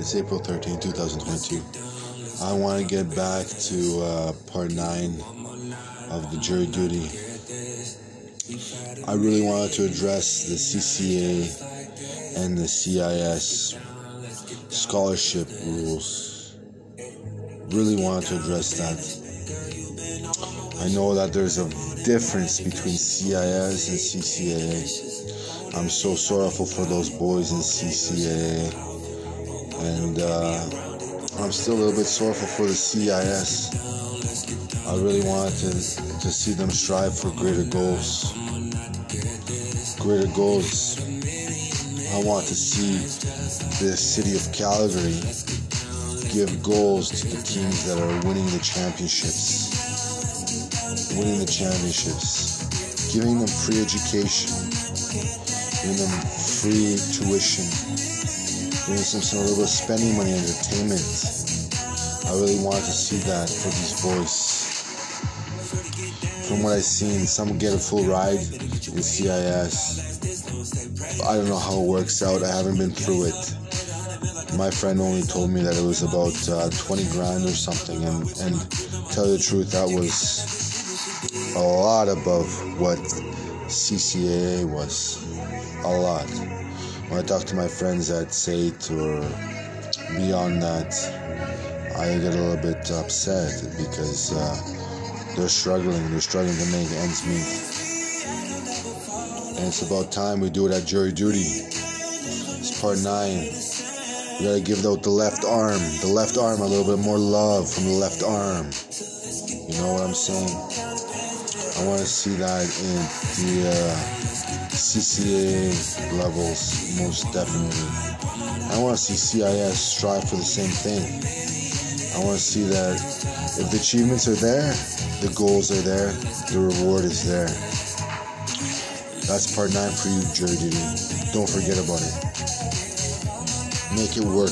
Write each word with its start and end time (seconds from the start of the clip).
it's 0.00 0.16
April 0.16 0.40
13, 0.40 0.80
2022. 0.80 1.62
I 2.42 2.54
want 2.54 2.80
to 2.80 2.88
get 2.88 3.14
back 3.14 3.46
to 3.46 4.00
uh, 4.00 4.32
part 4.50 4.72
9 4.72 5.20
of 6.10 6.30
the 6.32 6.38
jury 6.40 6.64
duty. 6.64 7.04
I 9.06 9.12
really 9.12 9.42
wanted 9.42 9.72
to 9.74 9.84
address 9.84 10.48
the 10.48 10.54
CCA 10.54 11.44
and 12.38 12.56
the 12.56 12.66
CIS 12.66 13.76
scholarship 14.70 15.46
rules. 15.66 16.56
Really 17.68 18.02
wanted 18.02 18.28
to 18.28 18.36
address 18.36 18.78
that. 18.80 18.96
I 20.80 20.88
know 20.94 21.14
that 21.14 21.34
there's 21.34 21.58
a 21.58 21.68
difference 22.04 22.58
between 22.58 22.96
CIS 22.96 23.88
and 23.90 23.98
CCA. 23.98 25.76
I'm 25.76 25.90
so 25.90 26.14
sorrowful 26.14 26.64
for 26.64 26.86
those 26.86 27.10
boys 27.10 27.52
in 27.52 27.58
CCAA. 27.58 28.90
And 29.82 30.18
uh, 30.18 30.68
I'm 31.40 31.52
still 31.52 31.74
a 31.74 31.80
little 31.80 31.96
bit 31.96 32.06
sorrowful 32.06 32.46
for 32.46 32.66
the 32.66 32.74
CIS. 32.74 33.72
I 34.86 34.94
really 34.96 35.22
wanted 35.26 35.56
to, 35.56 35.70
to 35.72 36.30
see 36.30 36.52
them 36.52 36.68
strive 36.68 37.18
for 37.18 37.30
greater 37.30 37.64
goals. 37.64 38.32
Greater 39.98 40.28
goals. 40.36 41.00
I 42.12 42.22
want 42.24 42.46
to 42.46 42.54
see 42.54 42.98
the 43.82 43.96
city 43.96 44.36
of 44.36 44.52
Calgary 44.52 45.16
give 46.28 46.62
goals 46.62 47.08
to 47.08 47.28
the 47.28 47.42
teams 47.42 47.86
that 47.86 47.98
are 47.98 48.28
winning 48.28 48.46
the 48.46 48.60
championships. 48.62 49.72
Winning 51.16 51.38
the 51.38 51.46
championships. 51.46 53.14
Giving 53.14 53.38
them 53.38 53.48
free 53.48 53.80
education. 53.80 54.52
Giving 55.80 55.96
them 55.96 56.20
free 56.60 56.98
tuition. 57.16 58.29
Giving 58.90 59.04
some, 59.04 59.20
some 59.20 59.38
little 59.46 59.66
spending 59.66 60.16
money, 60.16 60.32
entertainment. 60.32 60.98
I 62.26 62.34
really 62.34 62.58
want 62.58 62.82
to 62.82 62.90
see 62.90 63.18
that 63.18 63.46
for 63.46 63.70
these 63.70 64.02
boys 64.02 64.50
from 66.48 66.64
what 66.64 66.72
I've 66.72 66.82
seen, 66.82 67.24
some 67.24 67.56
get 67.56 67.72
a 67.72 67.78
full 67.78 68.02
ride 68.02 68.40
in 68.40 69.00
CIS. 69.00 70.18
I 71.22 71.36
don't 71.36 71.46
know 71.48 71.56
how 71.56 71.80
it 71.82 71.86
works 71.86 72.20
out. 72.20 72.42
I 72.42 72.48
haven't 72.48 72.78
been 72.78 72.90
through 72.90 73.26
it. 73.26 74.58
My 74.58 74.72
friend 74.72 75.00
only 75.00 75.22
told 75.22 75.50
me 75.50 75.62
that 75.62 75.78
it 75.78 75.86
was 75.86 76.02
about 76.02 76.34
uh, 76.48 76.68
20 76.70 77.04
grand 77.12 77.44
or 77.44 77.54
something, 77.54 78.02
and 78.02 78.26
and 78.42 78.58
tell 79.12 79.28
you 79.28 79.36
the 79.36 79.44
truth, 79.46 79.70
that 79.70 79.86
was 79.86 81.54
a 81.54 81.60
lot 81.60 82.08
above 82.08 82.50
what 82.80 82.98
CCAA 83.70 84.64
was. 84.68 85.22
A 85.84 85.88
lot. 85.88 86.59
When 87.10 87.18
I 87.18 87.22
talk 87.22 87.44
to 87.44 87.56
my 87.56 87.68
friends 87.68 88.10
at 88.10 88.32
SAIT 88.32 88.90
or 88.92 89.20
beyond 90.16 90.62
that, 90.62 90.94
I 91.98 92.16
get 92.18 92.34
a 92.34 92.40
little 92.40 92.56
bit 92.56 92.90
upset 92.90 93.52
because. 93.76 94.32
Uh, 94.32 94.80
they're 95.36 95.48
struggling. 95.48 96.10
They're 96.10 96.20
struggling 96.20 96.56
to 96.56 96.66
make 96.66 96.90
ends 96.90 97.24
meet. 97.24 97.46
And 99.56 99.68
it's 99.68 99.82
about 99.82 100.10
time 100.10 100.40
we 100.40 100.50
do 100.50 100.66
it 100.66 100.72
at 100.72 100.84
jury 100.84 101.12
duty. 101.12 101.40
It's 101.40 102.80
part 102.80 102.98
nine. 102.98 103.48
We 104.38 104.46
gotta 104.46 104.60
give 104.60 104.84
out 104.84 105.02
the 105.02 105.10
left 105.10 105.44
arm. 105.44 105.80
The 106.00 106.12
left 106.12 106.36
arm, 106.36 106.60
a 106.60 106.66
little 106.66 106.96
bit 106.96 107.02
more 107.02 107.18
love 107.18 107.70
from 107.72 107.84
the 107.84 107.92
left 107.92 108.22
arm. 108.22 108.70
You 109.70 109.80
know 109.80 109.92
what 109.94 110.02
I'm 110.02 110.14
saying? 110.14 110.50
I 110.50 111.86
want 111.86 112.00
to 112.00 112.06
see 112.06 112.34
that 112.36 112.66
in 112.66 113.00
the 113.40 113.70
uh, 113.70 114.39
CCA 114.90 116.18
levels, 116.18 116.98
most 116.98 117.32
definitely. 117.32 117.86
I 118.74 118.78
want 118.82 118.98
to 118.98 119.00
see 119.00 119.14
CIS 119.14 119.78
strive 119.78 120.28
for 120.28 120.34
the 120.34 120.42
same 120.42 120.66
thing. 120.66 121.04
I 122.16 122.24
want 122.24 122.36
to 122.36 122.42
see 122.42 122.64
that 122.64 122.96
if 123.56 123.70
the 123.70 123.76
achievements 123.76 124.26
are 124.26 124.34
there, 124.34 124.72
the 125.22 125.32
goals 125.36 125.70
are 125.70 125.82
there, 125.82 126.10
the 126.50 126.58
reward 126.58 127.04
is 127.04 127.22
there. 127.24 127.46
That's 129.30 129.54
part 129.54 129.72
nine 129.74 129.92
for 129.92 130.08
you, 130.08 130.26
jury 130.34 130.58
duty. 130.58 130.82
Don't 131.30 131.48
forget 131.48 131.78
about 131.78 132.02
it. 132.02 132.14
Make 133.94 134.16
it 134.16 134.24
work. 134.26 134.50